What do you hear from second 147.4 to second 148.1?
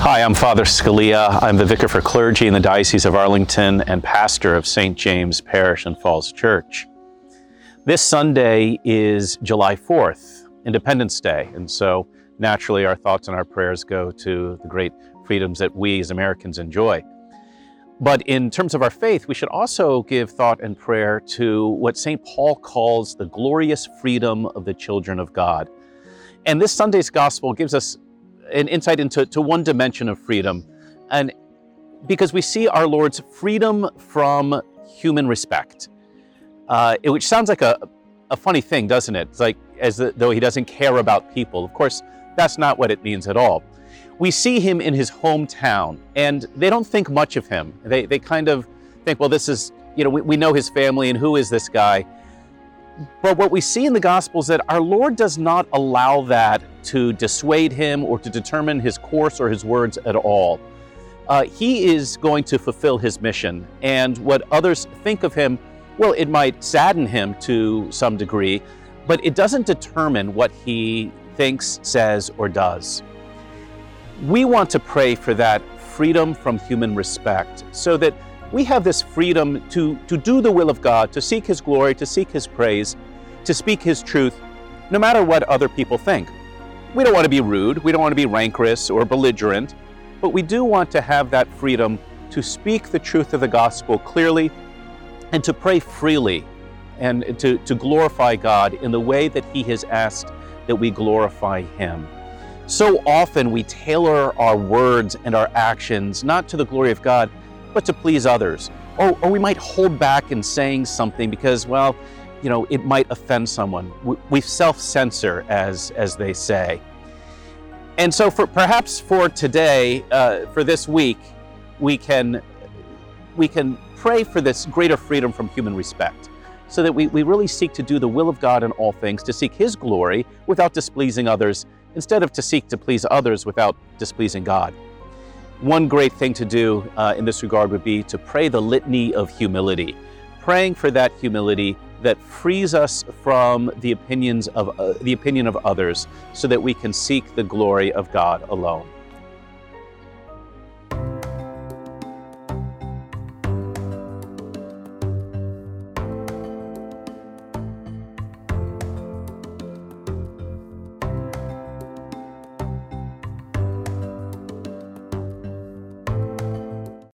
glory of